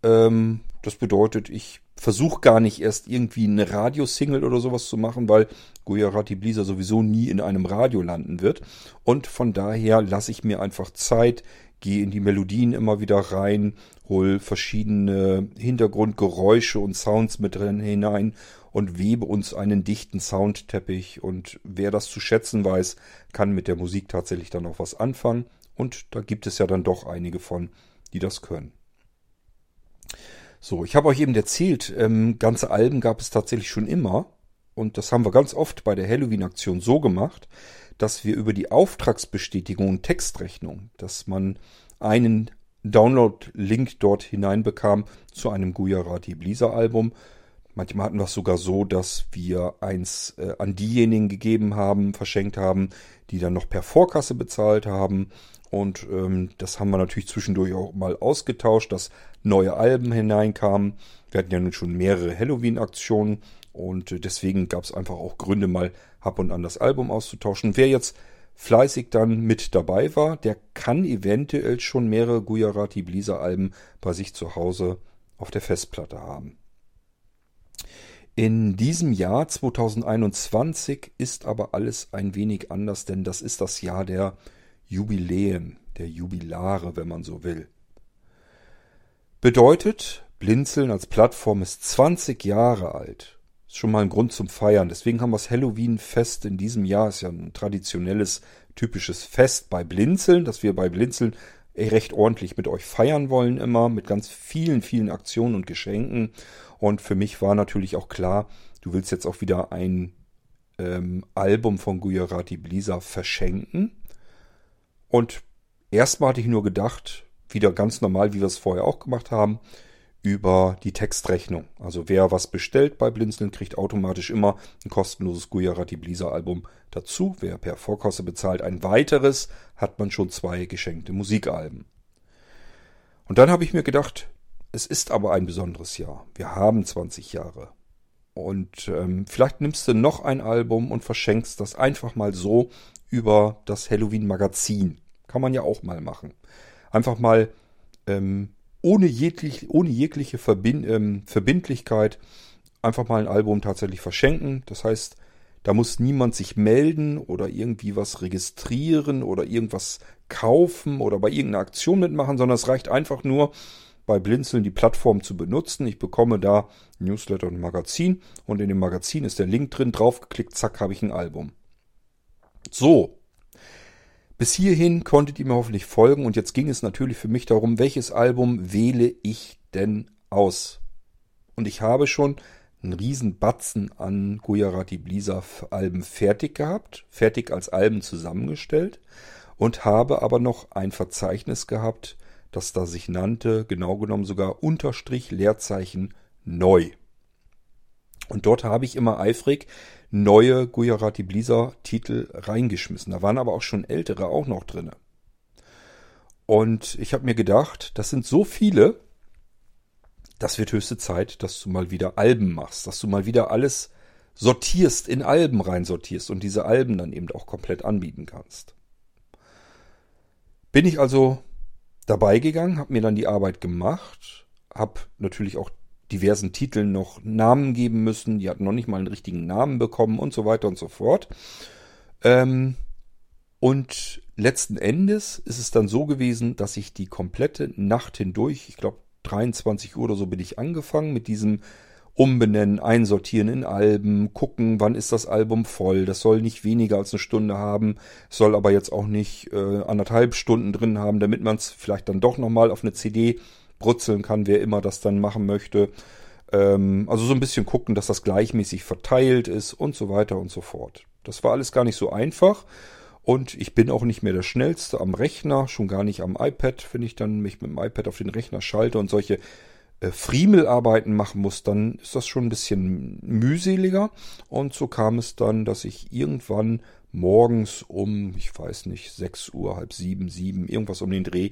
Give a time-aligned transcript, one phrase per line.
[0.05, 5.29] Ähm, das bedeutet, ich versuche gar nicht erst irgendwie eine Radiosingle oder sowas zu machen,
[5.29, 5.49] weil
[5.85, 8.63] Gujarati Blisa sowieso nie in einem Radio landen wird.
[9.05, 11.43] Und von daher lasse ich mir einfach Zeit,
[11.81, 13.75] gehe in die Melodien immer wieder rein,
[14.09, 18.35] hol verschiedene Hintergrundgeräusche und Sounds mit drin hinein
[18.71, 21.23] und webe uns einen dichten Soundteppich.
[21.23, 22.97] Und wer das zu schätzen weiß,
[23.33, 25.47] kann mit der Musik tatsächlich dann auch was anfangen.
[25.75, 27.71] Und da gibt es ja dann doch einige von,
[28.13, 28.73] die das können.
[30.61, 34.27] So, ich habe euch eben erzählt, ähm, ganze Alben gab es tatsächlich schon immer.
[34.75, 37.49] Und das haben wir ganz oft bei der Halloween-Aktion so gemacht,
[37.97, 41.59] dass wir über die Auftragsbestätigung und Textrechnung, dass man
[41.99, 42.51] einen
[42.85, 47.13] Download-Link dort hineinbekam zu einem Gujarati Blisa Album.
[47.75, 52.57] Manchmal hatten wir es sogar so, dass wir eins äh, an diejenigen gegeben haben, verschenkt
[52.57, 52.91] haben,
[53.31, 55.31] die dann noch per Vorkasse bezahlt haben.
[55.71, 59.11] Und ähm, das haben wir natürlich zwischendurch auch mal ausgetauscht, dass
[59.43, 60.95] neue Alben hineinkamen.
[61.31, 63.43] Wir hatten ja nun schon mehrere Halloween-Aktionen
[63.73, 67.77] und äh, deswegen gab es einfach auch Gründe, mal ab und an das Album auszutauschen.
[67.77, 68.17] Wer jetzt
[68.55, 74.35] fleißig dann mit dabei war, der kann eventuell schon mehrere Gujarati Blisa Alben bei sich
[74.35, 74.99] zu Hause
[75.37, 76.59] auf der Festplatte haben.
[78.35, 84.05] In diesem Jahr 2021 ist aber alles ein wenig anders, denn das ist das Jahr
[84.05, 84.37] der
[84.87, 87.69] Jubiläen, der Jubilare, wenn man so will.
[89.41, 93.39] Bedeutet, Blinzeln als Plattform ist 20 Jahre alt.
[93.69, 94.89] Ist schon mal ein Grund zum Feiern.
[94.89, 97.09] Deswegen haben wir das Halloween-Fest in diesem Jahr.
[97.09, 98.41] Ist ja ein traditionelles,
[98.75, 101.37] typisches Fest bei Blinzeln, dass wir bei Blinzeln
[101.77, 106.33] recht ordentlich mit euch feiern wollen immer, mit ganz vielen, vielen Aktionen und Geschenken.
[106.79, 108.49] Und für mich war natürlich auch klar,
[108.81, 110.15] du willst jetzt auch wieder ein
[110.79, 113.93] ähm, Album von Gujarati Blisa verschenken.
[115.07, 115.43] Und
[115.93, 119.61] erstmal hatte ich nur gedacht, wieder ganz normal, wie wir es vorher auch gemacht haben,
[120.23, 121.65] über die Textrechnung.
[121.79, 127.37] Also wer was bestellt bei Blinzeln, kriegt automatisch immer ein kostenloses Gujarati Blisa Album dazu.
[127.41, 131.87] Wer per Vorkasse bezahlt ein weiteres, hat man schon zwei geschenkte Musikalben.
[133.27, 134.29] Und dann habe ich mir gedacht,
[134.73, 136.27] es ist aber ein besonderes Jahr.
[136.35, 137.69] Wir haben 20 Jahre.
[138.35, 142.71] Und ähm, vielleicht nimmst du noch ein Album und verschenkst das einfach mal so
[143.09, 145.01] über das Halloween-Magazin.
[145.27, 146.35] Kann man ja auch mal machen.
[146.91, 147.49] Einfach mal
[148.07, 148.51] ähm,
[148.83, 152.19] ohne, jeglich, ohne jegliche Verbind, ähm, Verbindlichkeit
[152.83, 154.63] einfach mal ein Album tatsächlich verschenken.
[154.67, 155.17] Das heißt,
[155.63, 161.59] da muss niemand sich melden oder irgendwie was registrieren oder irgendwas kaufen oder bei irgendeiner
[161.59, 163.53] Aktion mitmachen, sondern es reicht einfach nur,
[164.09, 165.87] bei Blinzeln die Plattform zu benutzen.
[165.87, 166.69] Ich bekomme da
[166.99, 171.03] Newsletter und Magazin und in dem Magazin ist der Link drin, draufgeklickt, zack, habe ich
[171.03, 171.53] ein Album.
[172.71, 173.18] So.
[174.39, 177.81] Bis hierhin konntet ihr mir hoffentlich folgen und jetzt ging es natürlich für mich darum,
[177.81, 180.79] welches Album wähle ich denn aus?
[181.57, 182.37] Und ich habe schon
[182.81, 189.01] einen riesen Batzen an Gujarati Blisa Alben fertig gehabt, fertig als Alben zusammengestellt
[189.57, 192.17] und habe aber noch ein Verzeichnis gehabt,
[192.53, 196.15] das da sich nannte, genau genommen sogar Unterstrich Leerzeichen
[196.45, 196.91] neu.
[198.29, 199.67] Und dort habe ich immer eifrig
[200.11, 203.13] neue Gujarati Blisa Titel reingeschmissen.
[203.13, 204.93] Da waren aber auch schon ältere auch noch drinne.
[206.47, 209.01] Und ich habe mir gedacht, das sind so viele,
[210.39, 213.91] das wird höchste Zeit, dass du mal wieder Alben machst, dass du mal wieder alles
[214.35, 218.75] sortierst, in Alben reinsortierst und diese Alben dann eben auch komplett anbieten kannst.
[220.73, 221.43] Bin ich also
[222.07, 225.71] dabei gegangen, habe mir dann die Arbeit gemacht, habe natürlich auch
[226.13, 230.19] diversen Titeln noch Namen geben müssen, die hatten noch nicht mal einen richtigen Namen bekommen
[230.19, 231.29] und so weiter und so fort.
[232.23, 232.77] Ähm,
[233.61, 238.77] und letzten Endes ist es dann so gewesen, dass ich die komplette Nacht hindurch, ich
[238.77, 241.61] glaube 23 Uhr oder so bin ich angefangen mit diesem
[242.15, 246.05] umbenennen, einsortieren in Alben, gucken, wann ist das Album voll.
[246.05, 247.95] Das soll nicht weniger als eine Stunde haben,
[248.29, 252.21] soll aber jetzt auch nicht äh, anderthalb Stunden drin haben, damit man es vielleicht dann
[252.21, 253.39] doch nochmal auf eine CD
[253.79, 255.91] brutzeln kann, wer immer das dann machen möchte.
[256.53, 260.51] Ähm, also so ein bisschen gucken, dass das gleichmäßig verteilt ist und so weiter und
[260.51, 261.05] so fort.
[261.25, 262.65] Das war alles gar nicht so einfach.
[263.23, 266.87] Und ich bin auch nicht mehr der Schnellste am Rechner, schon gar nicht am iPad.
[266.93, 269.39] Wenn ich dann mich mit dem iPad auf den Rechner schalte und solche
[270.01, 274.11] äh, Friemelarbeiten machen muss, dann ist das schon ein bisschen mühseliger.
[274.49, 276.81] Und so kam es dann, dass ich irgendwann
[277.13, 281.51] morgens um, ich weiß nicht, 6 Uhr, halb sieben, sieben, irgendwas um den Dreh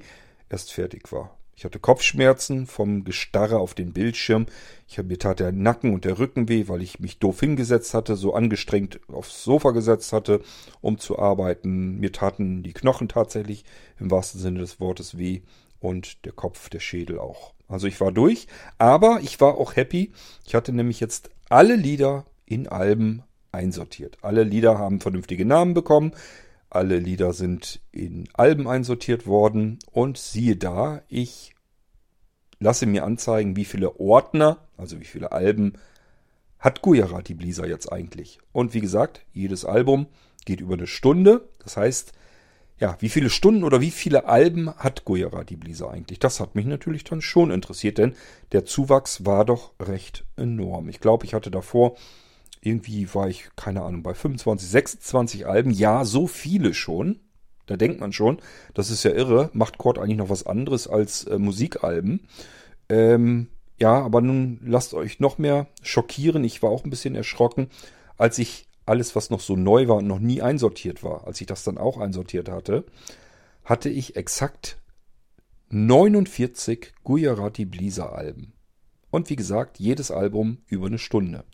[0.48, 1.36] erst fertig war.
[1.58, 4.44] Ich hatte Kopfschmerzen vom Gestarre auf den Bildschirm.
[4.86, 8.14] Ich mir tat der Nacken und der Rücken weh, weil ich mich doof hingesetzt hatte,
[8.14, 10.42] so angestrengt aufs Sofa gesetzt hatte,
[10.82, 11.98] um zu arbeiten.
[11.98, 13.64] Mir taten die Knochen tatsächlich
[13.98, 15.40] im wahrsten Sinne des Wortes weh
[15.80, 17.54] und der Kopf, der Schädel auch.
[17.68, 20.12] Also ich war durch, aber ich war auch happy.
[20.44, 24.18] Ich hatte nämlich jetzt alle Lieder in Alben einsortiert.
[24.20, 26.12] Alle Lieder haben vernünftige Namen bekommen.
[26.70, 29.78] Alle Lieder sind in Alben einsortiert worden.
[29.92, 31.54] Und siehe da, ich
[32.58, 35.74] lasse mir anzeigen, wie viele Ordner, also wie viele Alben
[36.58, 38.38] hat Gujarati Blisa jetzt eigentlich.
[38.52, 40.06] Und wie gesagt, jedes Album
[40.44, 41.48] geht über eine Stunde.
[41.62, 42.12] Das heißt,
[42.78, 46.18] ja, wie viele Stunden oder wie viele Alben hat Gujarati Blisa eigentlich?
[46.18, 48.14] Das hat mich natürlich dann schon interessiert, denn
[48.52, 50.88] der Zuwachs war doch recht enorm.
[50.88, 51.96] Ich glaube, ich hatte davor
[52.66, 55.70] irgendwie war ich, keine Ahnung, bei 25, 26 Alben.
[55.70, 57.20] Ja, so viele schon.
[57.66, 58.38] Da denkt man schon,
[58.74, 59.50] das ist ja irre.
[59.52, 62.26] Macht Cord eigentlich noch was anderes als äh, Musikalben?
[62.88, 66.42] Ähm, ja, aber nun lasst euch noch mehr schockieren.
[66.44, 67.68] Ich war auch ein bisschen erschrocken,
[68.16, 71.46] als ich alles, was noch so neu war und noch nie einsortiert war, als ich
[71.46, 72.84] das dann auch einsortiert hatte,
[73.64, 74.78] hatte ich exakt
[75.70, 78.52] 49 Gujarati Blisa Alben.
[79.10, 81.44] Und wie gesagt, jedes Album über eine Stunde.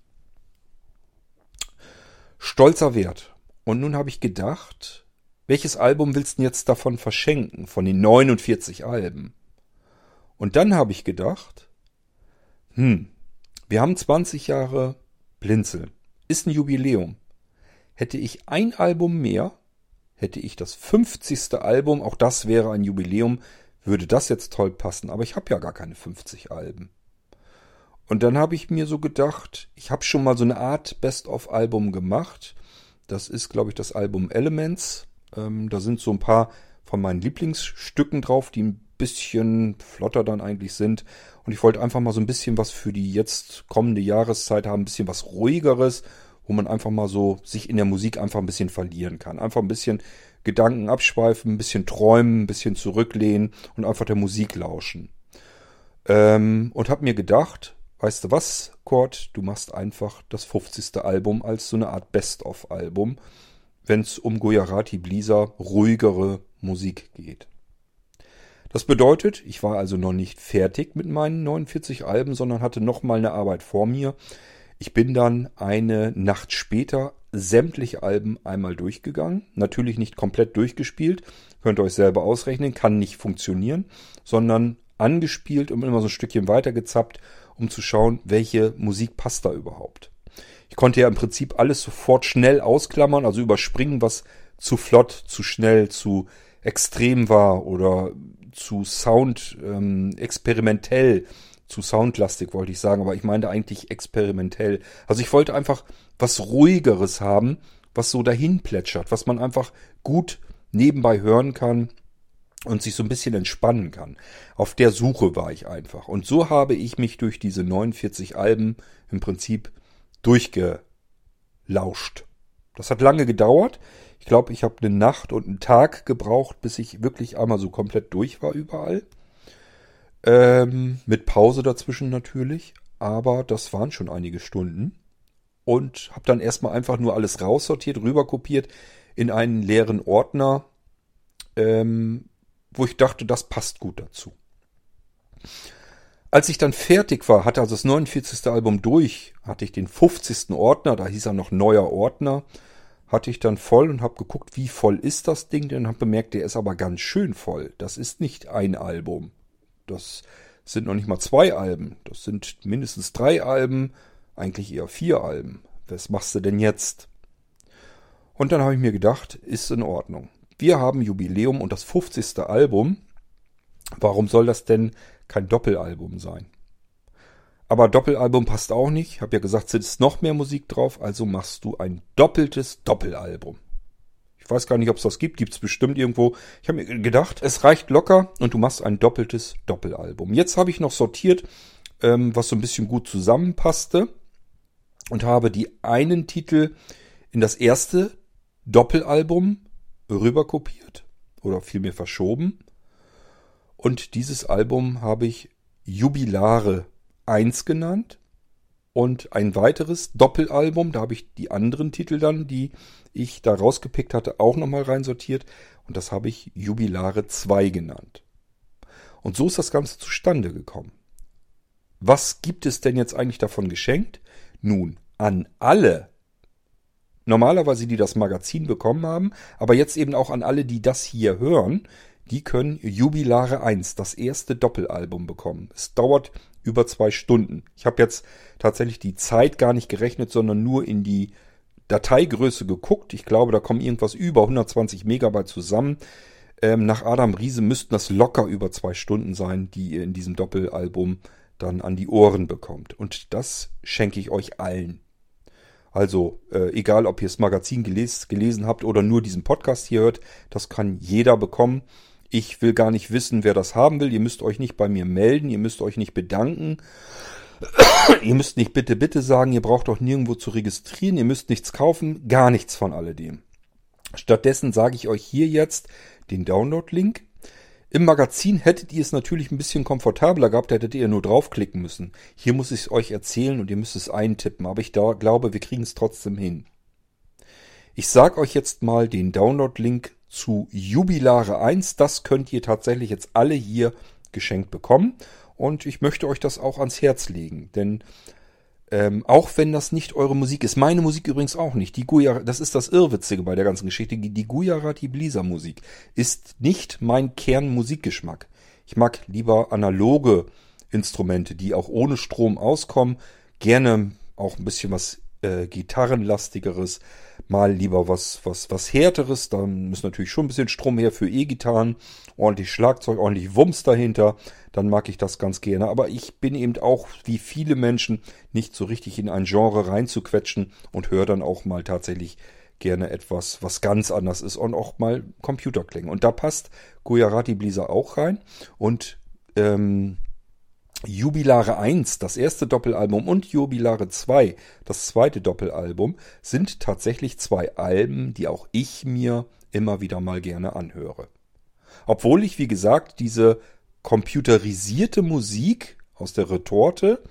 [2.45, 3.37] Stolzer Wert.
[3.63, 5.07] Und nun habe ich gedacht,
[5.47, 9.33] welches Album willst du jetzt davon verschenken, von den 49 Alben?
[10.39, 11.71] Und dann habe ich gedacht,
[12.73, 13.09] hm,
[13.69, 14.97] wir haben 20 Jahre
[15.39, 15.93] Blinzel.
[16.27, 17.15] Ist ein Jubiläum.
[17.95, 19.53] Hätte ich ein Album mehr,
[20.17, 21.55] hätte ich das 50.
[21.63, 23.39] Album, auch das wäre ein Jubiläum,
[23.85, 25.11] würde das jetzt toll passen.
[25.11, 26.91] Aber ich habe ja gar keine 50 Alben.
[28.12, 31.92] Und dann habe ich mir so gedacht, ich habe schon mal so eine Art Best-of-Album
[31.92, 32.54] gemacht.
[33.07, 35.07] Das ist, glaube ich, das Album Elements.
[35.35, 36.50] Ähm, da sind so ein paar
[36.85, 41.07] von meinen Lieblingsstücken drauf, die ein bisschen flotter dann eigentlich sind.
[41.45, 44.83] Und ich wollte einfach mal so ein bisschen was für die jetzt kommende Jahreszeit haben,
[44.83, 46.02] ein bisschen was ruhigeres,
[46.47, 49.38] wo man einfach mal so sich in der Musik einfach ein bisschen verlieren kann.
[49.38, 50.02] Einfach ein bisschen
[50.45, 55.09] Gedanken abschweifen, ein bisschen träumen, ein bisschen zurücklehnen und einfach der Musik lauschen.
[56.07, 61.02] Ähm, und hab mir gedacht, weißt du was, Kurt, du machst einfach das 50.
[61.04, 63.16] Album als so eine Art Best-of-Album,
[63.87, 67.47] wenn es um Gujarati Blisa ruhigere Musik geht.
[68.71, 73.04] Das bedeutet, ich war also noch nicht fertig mit meinen 49 Alben, sondern hatte noch
[73.04, 74.14] mal eine Arbeit vor mir.
[74.78, 79.47] Ich bin dann eine Nacht später sämtliche Alben einmal durchgegangen.
[79.54, 81.23] Natürlich nicht komplett durchgespielt.
[81.62, 82.75] Könnt ihr euch selber ausrechnen.
[82.75, 83.85] Kann nicht funktionieren.
[84.25, 87.18] Sondern angespielt und immer so ein Stückchen weitergezappt,
[87.56, 90.11] um zu schauen, welche Musik passt da überhaupt.
[90.68, 94.25] Ich konnte ja im Prinzip alles sofort schnell ausklammern, also überspringen, was
[94.56, 96.26] zu flott, zu schnell, zu
[96.62, 98.12] extrem war oder
[98.52, 101.26] zu Sound ähm, experimentell,
[101.68, 104.80] zu soundlastig wollte ich sagen, aber ich meinte eigentlich experimentell.
[105.06, 105.85] Also ich wollte einfach
[106.18, 107.59] was ruhigeres haben,
[107.94, 110.38] was so dahin plätschert, was man einfach gut
[110.71, 111.88] nebenbei hören kann
[112.64, 114.16] und sich so ein bisschen entspannen kann.
[114.54, 116.09] Auf der Suche war ich einfach.
[116.09, 118.76] Und so habe ich mich durch diese 49 Alben
[119.11, 119.73] im Prinzip
[120.23, 122.25] durchgelauscht.
[122.76, 123.81] Das hat lange gedauert.
[124.19, 127.71] Ich glaube, ich habe eine Nacht und einen Tag gebraucht, bis ich wirklich einmal so
[127.71, 129.02] komplett durch war überall.
[130.25, 132.75] Ähm, mit Pause dazwischen natürlich.
[133.00, 134.95] Aber das waren schon einige Stunden.
[135.64, 138.69] Und habe dann erstmal einfach nur alles raussortiert, rüberkopiert
[139.14, 140.64] in einen leeren Ordner,
[141.57, 142.28] ähm,
[142.75, 144.33] wo ich dachte, das passt gut dazu.
[146.31, 148.47] Als ich dann fertig war, hatte also das 49.
[148.50, 150.50] Album durch, hatte ich den 50.
[150.50, 152.43] Ordner, da hieß er noch neuer Ordner,
[153.07, 156.33] hatte ich dann voll und habe geguckt, wie voll ist das Ding, denn habe bemerkt,
[156.33, 157.75] der ist aber ganz schön voll.
[157.76, 159.33] Das ist nicht ein Album.
[159.87, 160.23] Das
[160.64, 161.97] sind noch nicht mal zwei Alben.
[162.05, 163.93] Das sind mindestens drei Alben,
[164.35, 165.62] eigentlich eher vier Alben.
[165.88, 167.08] Was machst du denn jetzt?
[168.32, 170.30] Und dann habe ich mir gedacht, ist in Ordnung.
[170.63, 172.39] Wir haben Jubiläum und das 50.
[172.39, 172.99] Album.
[173.99, 174.93] Warum soll das denn
[175.27, 176.47] kein Doppelalbum sein?
[177.69, 179.15] Aber Doppelalbum passt auch nicht.
[179.15, 182.85] Ich habe ja gesagt, es ist noch mehr Musik drauf, also machst du ein doppeltes
[182.85, 183.59] Doppelalbum.
[184.39, 185.37] Ich weiß gar nicht, ob es das gibt.
[185.37, 186.37] Gibt es bestimmt irgendwo.
[186.63, 190.33] Ich habe mir gedacht, es reicht locker und du machst ein doppeltes Doppelalbum.
[190.33, 191.43] Jetzt habe ich noch sortiert,
[192.03, 194.11] ähm, was so ein bisschen gut zusammenpasste
[195.11, 196.77] und habe die einen Titel
[197.33, 198.13] in das erste
[198.65, 199.63] Doppelalbum
[200.21, 201.05] rüberkopiert
[201.41, 202.61] oder vielmehr verschoben.
[203.77, 205.51] Und dieses Album habe ich
[205.85, 206.87] Jubilare
[207.27, 208.19] 1 genannt.
[208.95, 212.73] Und ein weiteres Doppelalbum, da habe ich die anderen Titel dann, die
[213.15, 215.47] ich da rausgepickt hatte, auch nochmal reinsortiert.
[215.89, 218.23] Und das habe ich Jubilare 2 genannt.
[219.23, 220.93] Und so ist das Ganze zustande gekommen.
[222.01, 224.21] Was gibt es denn jetzt eigentlich davon geschenkt?
[224.61, 226.12] Nun, an alle
[227.25, 231.39] normalerweise die das Magazin bekommen haben, aber jetzt eben auch an alle, die das hier
[231.39, 231.87] hören,
[232.30, 235.69] die können Jubilare 1, das erste Doppelalbum bekommen.
[235.75, 236.32] Es dauert
[236.63, 237.65] über zwei Stunden.
[237.76, 238.25] Ich habe jetzt
[238.58, 241.32] tatsächlich die Zeit gar nicht gerechnet, sondern nur in die
[241.89, 243.13] Dateigröße geguckt.
[243.13, 245.99] Ich glaube, da kommen irgendwas über 120 Megabyte zusammen.
[246.63, 250.37] Ähm, nach Adam Riese müssten das locker über zwei Stunden sein, die ihr in diesem
[250.37, 251.19] Doppelalbum
[251.58, 252.99] dann an die Ohren bekommt.
[252.99, 255.00] Und das schenke ich euch allen.
[255.93, 260.00] Also äh, egal, ob ihr das Magazin geles gelesen habt oder nur diesen Podcast hier
[260.00, 261.83] hört, das kann jeder bekommen.
[262.31, 264.13] Ich will gar nicht wissen, wer das haben will.
[264.13, 266.78] Ihr müsst euch nicht bei mir melden, ihr müsst euch nicht bedanken.
[268.23, 271.73] ihr müsst nicht bitte, bitte sagen, ihr braucht auch nirgendwo zu registrieren, ihr müsst nichts
[271.73, 273.43] kaufen, gar nichts von alledem.
[274.15, 275.89] Stattdessen sage ich euch hier jetzt
[276.31, 277.23] den Download-Link.
[277.95, 282.13] Im Magazin hättet ihr es natürlich ein bisschen komfortabler gehabt, hättet ihr nur draufklicken müssen.
[282.35, 285.52] Hier muss ich es euch erzählen und ihr müsst es eintippen, aber ich da, glaube,
[285.52, 286.65] wir kriegen es trotzdem hin.
[287.95, 291.97] Ich sage euch jetzt mal den Download-Link zu Jubilare 1.
[291.97, 293.93] Das könnt ihr tatsächlich jetzt alle hier
[294.33, 295.13] geschenkt bekommen.
[295.57, 298.02] Und ich möchte euch das auch ans Herz legen, denn
[298.93, 301.97] ähm, auch wenn das nicht eure Musik ist, meine Musik übrigens auch nicht.
[301.97, 304.19] Die Guya, das ist das Irrwitzige bei der ganzen Geschichte.
[304.19, 305.81] Die Gujarati Blisa Musik
[306.15, 308.49] ist nicht mein Kernmusikgeschmack.
[308.87, 310.45] Ich mag lieber analoge
[310.91, 313.17] Instrumente, die auch ohne Strom auskommen.
[313.61, 317.00] Gerne auch ein bisschen was äh, gitarrenlastigeres,
[317.52, 319.50] mal lieber was, was, was härteres.
[319.50, 321.97] Dann muss natürlich schon ein bisschen Strom her für E-Gitarren,
[322.36, 324.36] ordentlich Schlagzeug, ordentlich Wumms dahinter.
[324.73, 325.88] Dann mag ich das ganz gerne.
[325.88, 330.73] Aber ich bin eben auch, wie viele Menschen, nicht so richtig in ein Genre reinzuquetschen
[330.91, 332.38] und höre dann auch mal tatsächlich
[332.78, 336.10] gerne etwas, was ganz anders ist und auch mal Computerklänge.
[336.10, 336.71] Und da passt
[337.04, 338.41] Gujarati Blizzard auch rein.
[338.78, 339.19] Und
[339.54, 340.17] ähm,
[341.06, 348.34] Jubilare 1, das erste Doppelalbum, und Jubilare 2, das zweite Doppelalbum, sind tatsächlich zwei Alben,
[348.34, 351.28] die auch ich mir immer wieder mal gerne anhöre.
[352.06, 353.60] Obwohl ich, wie gesagt, diese
[354.02, 357.23] computerisierte Musik aus der Retorte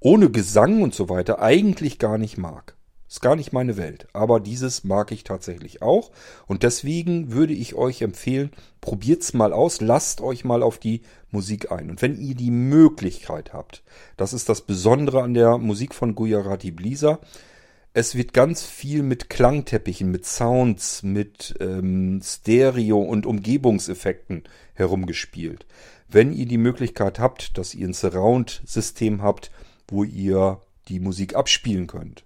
[0.00, 2.77] ohne Gesang und so weiter eigentlich gar nicht mag.
[3.08, 4.06] Ist gar nicht meine Welt.
[4.12, 6.10] Aber dieses mag ich tatsächlich auch.
[6.46, 8.50] Und deswegen würde ich euch empfehlen,
[8.82, 11.88] probiert's mal aus, lasst euch mal auf die Musik ein.
[11.88, 13.82] Und wenn ihr die Möglichkeit habt,
[14.18, 17.18] das ist das Besondere an der Musik von Gujarati Blisa,
[17.94, 24.44] es wird ganz viel mit Klangteppichen, mit Sounds, mit ähm, Stereo- und Umgebungseffekten
[24.74, 25.66] herumgespielt.
[26.08, 29.50] Wenn ihr die Möglichkeit habt, dass ihr ein Surround-System habt,
[29.88, 32.24] wo ihr die Musik abspielen könnt,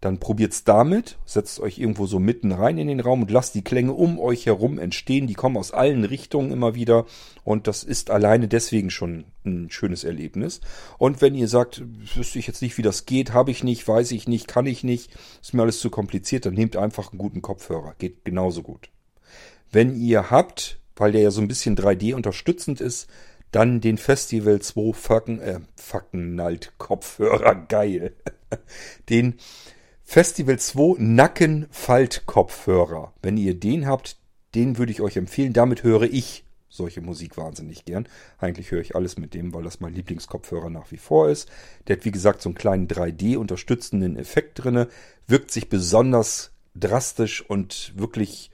[0.00, 3.64] dann probiert's damit, setzt euch irgendwo so mitten rein in den Raum und lasst die
[3.64, 5.26] Klänge um euch herum entstehen.
[5.26, 7.04] Die kommen aus allen Richtungen immer wieder
[7.42, 10.60] und das ist alleine deswegen schon ein schönes Erlebnis.
[10.98, 11.82] Und wenn ihr sagt,
[12.14, 14.84] wüsste ich jetzt nicht, wie das geht, habe ich nicht, weiß ich nicht, kann ich
[14.84, 15.10] nicht,
[15.42, 17.94] ist mir alles zu kompliziert, dann nehmt einfach einen guten Kopfhörer.
[17.98, 18.90] Geht genauso gut.
[19.72, 23.08] Wenn ihr habt, weil der ja so ein bisschen 3D unterstützend ist,
[23.50, 28.12] dann den Festival 2 Fucken, äh, Fucken halt Kopfhörer, geil.
[29.08, 29.34] den
[30.10, 33.12] Festival 2 Nackenfaltkopfhörer.
[33.20, 34.16] Wenn ihr den habt,
[34.54, 35.52] den würde ich euch empfehlen.
[35.52, 38.08] Damit höre ich solche Musik wahnsinnig gern.
[38.38, 41.50] Eigentlich höre ich alles mit dem, weil das mein Lieblingskopfhörer nach wie vor ist.
[41.86, 44.88] Der hat wie gesagt so einen kleinen 3D unterstützenden Effekt drinne,
[45.26, 48.50] wirkt sich besonders drastisch und wirklich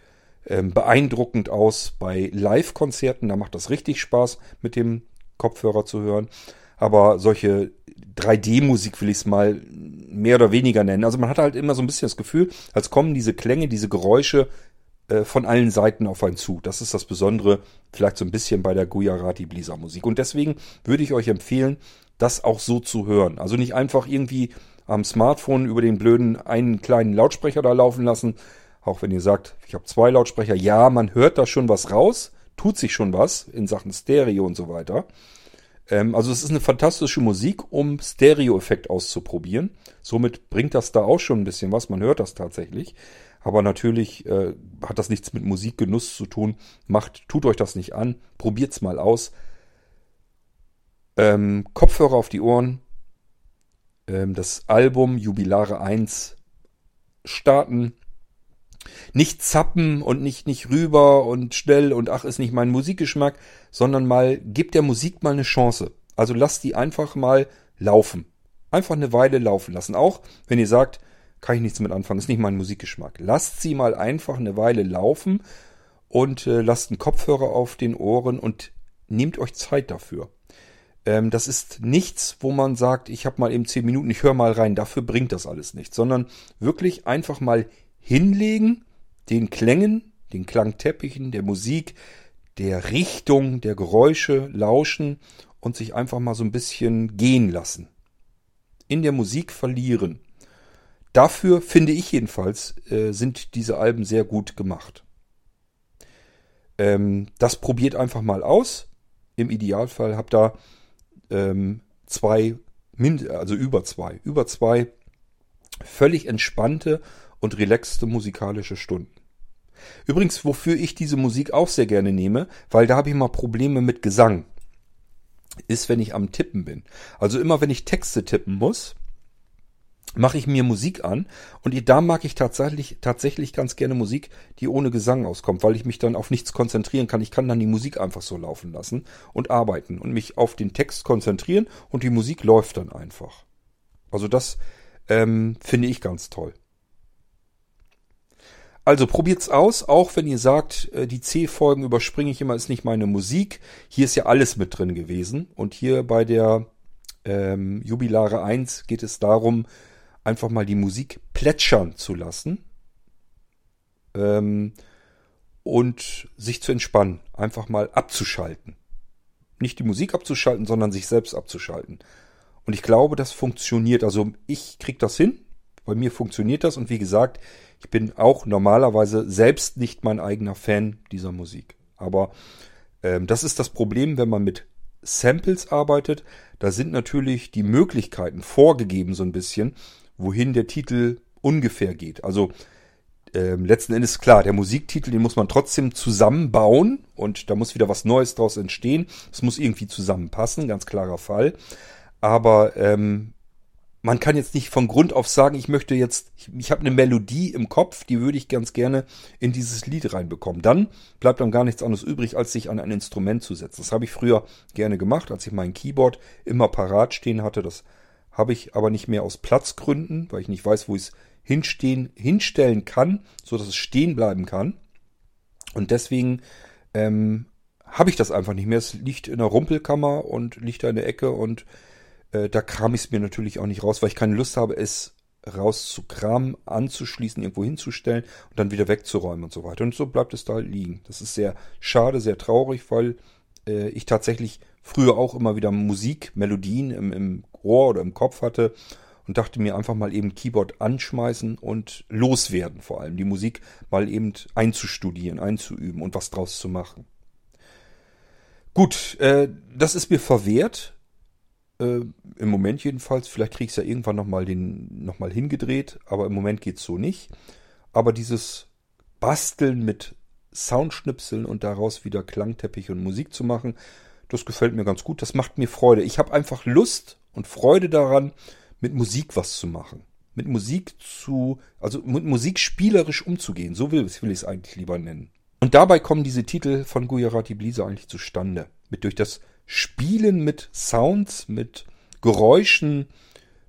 [0.48, 3.28] ähm, beeindruckend aus bei Live-Konzerten.
[3.28, 5.02] Da macht das richtig Spaß mit dem
[5.36, 6.28] Kopfhörer zu hören.
[6.76, 7.70] Aber solche
[8.16, 11.04] 3D-Musik will ich es mal mehr oder weniger nennen.
[11.04, 13.88] Also man hat halt immer so ein bisschen das Gefühl, als kommen diese Klänge, diese
[13.88, 14.48] Geräusche
[15.08, 16.60] äh, von allen Seiten auf einen zu.
[16.62, 17.60] Das ist das Besondere
[17.92, 20.06] vielleicht so ein bisschen bei der Gujarati Blisa Musik.
[20.06, 21.76] Und deswegen würde ich euch empfehlen,
[22.18, 23.38] das auch so zu hören.
[23.38, 24.50] Also nicht einfach irgendwie
[24.86, 28.36] am Smartphone über den blöden einen kleinen Lautsprecher da laufen lassen.
[28.82, 30.54] Auch wenn ihr sagt, ich habe zwei Lautsprecher.
[30.54, 34.56] Ja, man hört da schon was raus, tut sich schon was in Sachen Stereo und
[34.56, 35.06] so weiter.
[35.90, 39.70] Ähm, also es ist eine fantastische Musik, um Stereo-Effekt auszuprobieren.
[40.02, 41.88] Somit bringt das da auch schon ein bisschen was.
[41.88, 42.94] Man hört das tatsächlich.
[43.40, 46.56] Aber natürlich äh, hat das nichts mit Musikgenuss zu tun.
[46.86, 48.16] Macht, tut euch das nicht an.
[48.38, 49.32] Probiert's mal aus.
[51.16, 52.80] Ähm, Kopfhörer auf die Ohren.
[54.06, 56.36] Ähm, das Album Jubilare 1
[57.26, 57.92] starten.
[59.12, 63.38] Nicht zappen und nicht, nicht rüber und schnell und ach, ist nicht mein Musikgeschmack,
[63.70, 65.92] sondern mal, gebt der Musik mal eine Chance.
[66.16, 67.46] Also lasst die einfach mal
[67.78, 68.26] laufen.
[68.70, 69.94] Einfach eine Weile laufen lassen.
[69.94, 71.00] Auch wenn ihr sagt,
[71.40, 73.18] kann ich nichts mit anfangen, ist nicht mein Musikgeschmack.
[73.18, 75.42] Lasst sie mal einfach eine Weile laufen
[76.08, 78.72] und äh, lasst einen Kopfhörer auf den Ohren und
[79.08, 80.30] nehmt euch Zeit dafür.
[81.06, 84.34] Ähm, das ist nichts, wo man sagt, ich habe mal eben zehn Minuten, ich höre
[84.34, 84.74] mal rein.
[84.74, 86.26] Dafür bringt das alles nichts, sondern
[86.60, 87.66] wirklich einfach mal
[88.04, 88.84] hinlegen,
[89.30, 91.94] den Klängen, den Klangteppichen, der Musik,
[92.58, 95.18] der Richtung, der Geräusche lauschen
[95.58, 97.88] und sich einfach mal so ein bisschen gehen lassen.
[98.86, 100.20] In der Musik verlieren.
[101.14, 105.04] Dafür finde ich jedenfalls, äh, sind diese Alben sehr gut gemacht.
[106.76, 108.88] Ähm, das probiert einfach mal aus.
[109.36, 110.52] Im Idealfall habt ihr
[111.30, 112.56] ähm, zwei,
[113.30, 114.88] also über zwei, über zwei
[115.82, 117.00] völlig entspannte
[117.44, 119.12] und relaxte musikalische Stunden.
[120.06, 123.82] Übrigens, wofür ich diese Musik auch sehr gerne nehme, weil da habe ich mal Probleme
[123.82, 124.46] mit Gesang,
[125.68, 126.84] ist, wenn ich am Tippen bin.
[127.18, 128.94] Also immer, wenn ich Texte tippen muss,
[130.16, 131.26] mache ich mir Musik an
[131.60, 134.30] und da mag ich tatsächlich, tatsächlich ganz gerne Musik,
[134.60, 137.20] die ohne Gesang auskommt, weil ich mich dann auf nichts konzentrieren kann.
[137.20, 139.04] Ich kann dann die Musik einfach so laufen lassen
[139.34, 143.44] und arbeiten und mich auf den Text konzentrieren und die Musik läuft dann einfach.
[144.10, 144.56] Also das
[145.08, 146.54] ähm, finde ich ganz toll.
[148.84, 152.84] Also probiert's aus, auch wenn ihr sagt, äh, die C-Folgen überspringe ich immer, ist nicht
[152.84, 153.60] meine Musik.
[153.88, 155.48] Hier ist ja alles mit drin gewesen.
[155.54, 156.66] Und hier bei der
[157.24, 159.66] ähm, Jubilare 1 geht es darum,
[160.22, 162.64] einfach mal die Musik plätschern zu lassen.
[164.14, 164.74] Ähm,
[165.62, 168.76] und sich zu entspannen, einfach mal abzuschalten.
[169.60, 172.00] Nicht die Musik abzuschalten, sondern sich selbst abzuschalten.
[172.66, 174.04] Und ich glaube, das funktioniert.
[174.04, 175.40] Also ich krieg das hin.
[175.86, 176.76] Bei mir funktioniert das.
[176.76, 177.40] Und wie gesagt,
[177.84, 181.76] ich bin auch normalerweise selbst nicht mein eigener Fan dieser Musik.
[181.98, 182.30] Aber
[183.02, 184.66] ähm, das ist das Problem, wenn man mit
[185.02, 186.24] Samples arbeitet.
[186.58, 189.74] Da sind natürlich die Möglichkeiten vorgegeben so ein bisschen,
[190.16, 192.24] wohin der Titel ungefähr geht.
[192.24, 192.52] Also
[193.34, 197.90] ähm, letzten Endes klar, der Musiktitel, den muss man trotzdem zusammenbauen und da muss wieder
[197.90, 199.08] was Neues draus entstehen.
[199.30, 201.52] Es muss irgendwie zusammenpassen, ganz klarer Fall.
[202.22, 203.33] Aber ähm,
[204.04, 206.90] man kann jetzt nicht von Grund auf sagen, ich möchte jetzt, ich, ich habe eine
[206.90, 209.06] Melodie im Kopf, die würde ich ganz gerne
[209.40, 210.60] in dieses Lied reinbekommen.
[210.60, 210.88] Dann
[211.20, 213.80] bleibt dann gar nichts anderes übrig, als sich an ein Instrument zu setzen.
[213.80, 217.62] Das habe ich früher gerne gemacht, als ich mein Keyboard immer parat stehen hatte.
[217.62, 217.82] Das
[218.30, 221.12] habe ich aber nicht mehr aus Platzgründen, weil ich nicht weiß, wo ich es
[221.42, 224.78] hinstehen, hinstellen kann, so dass es stehen bleiben kann.
[225.72, 226.42] Und deswegen
[226.92, 227.46] ähm,
[227.86, 228.76] habe ich das einfach nicht mehr.
[228.76, 231.64] Es liegt in der Rumpelkammer und liegt da in der Ecke und
[232.34, 234.76] äh, da kram ich es mir natürlich auch nicht raus, weil ich keine Lust habe,
[234.76, 235.14] es
[235.46, 239.84] rauszukramen, anzuschließen, irgendwo hinzustellen und dann wieder wegzuräumen und so weiter.
[239.84, 241.00] Und so bleibt es da liegen.
[241.06, 243.16] Das ist sehr schade, sehr traurig, weil
[243.66, 248.42] äh, ich tatsächlich früher auch immer wieder Musik, Melodien im, im Ohr oder im Kopf
[248.42, 248.74] hatte
[249.26, 253.16] und dachte mir einfach mal eben Keyboard anschmeißen und loswerden vor allem.
[253.16, 257.06] Die Musik mal eben einzustudieren, einzuüben und was draus zu machen.
[258.72, 260.94] Gut, äh, das ist mir verwehrt.
[261.84, 263.28] Äh, Im Moment jedenfalls.
[263.28, 266.98] Vielleicht kriege ich es ja irgendwann nochmal noch hingedreht, aber im Moment geht es so
[266.98, 267.30] nicht.
[267.92, 268.68] Aber dieses
[269.20, 270.14] Basteln mit
[270.52, 273.76] Soundschnipseln und daraus wieder Klangteppich und Musik zu machen,
[274.28, 275.22] das gefällt mir ganz gut.
[275.22, 276.02] Das macht mir Freude.
[276.02, 278.32] Ich habe einfach Lust und Freude daran,
[278.80, 280.02] mit Musik was zu machen.
[280.34, 283.74] Mit Musik zu, also mit Musik spielerisch umzugehen.
[283.74, 285.30] So will, will ich es eigentlich lieber nennen.
[285.60, 288.66] Und dabei kommen diese Titel von Gujarati Blisa eigentlich zustande.
[288.90, 291.84] Mit durch das Spielen mit Sounds, mit
[292.20, 293.06] Geräuschen,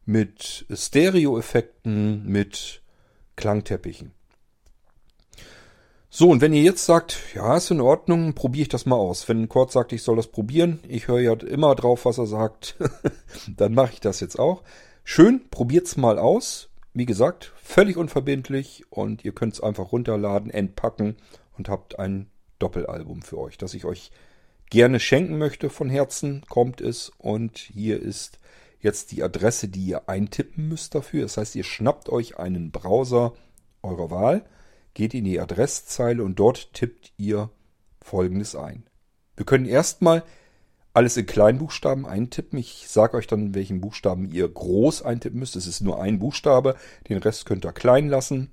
[0.05, 2.81] mit Stereoeffekten, mit
[3.35, 4.11] Klangteppichen.
[6.17, 9.27] So, und wenn ihr jetzt sagt, ja, ist in Ordnung, probiere ich das mal aus.
[9.27, 12.77] Wenn Kurt sagt, ich soll das probieren, ich höre ja immer drauf, was er sagt,
[13.57, 14.63] dann mache ich das jetzt auch.
[15.03, 16.69] Schön, probiert's mal aus.
[16.93, 21.17] Wie gesagt, völlig unverbindlich und ihr könnt es einfach runterladen, entpacken
[21.57, 24.11] und habt ein Doppelalbum für euch, das ich euch
[24.69, 28.39] gerne schenken möchte von Herzen, kommt es und hier ist
[28.79, 31.23] jetzt die Adresse, die ihr eintippen müsst dafür.
[31.23, 33.33] Das heißt, ihr schnappt euch einen Browser
[33.81, 34.45] eurer Wahl,
[34.93, 37.49] geht in die Adresszeile und dort tippt ihr
[38.01, 38.85] folgendes ein.
[39.35, 40.23] Wir können erstmal
[40.93, 42.57] alles in Kleinbuchstaben eintippen.
[42.57, 45.57] Ich sage euch dann, welchen Buchstaben ihr groß eintippen müsst.
[45.57, 46.75] Es ist nur ein Buchstabe,
[47.09, 48.51] den Rest könnt ihr klein lassen.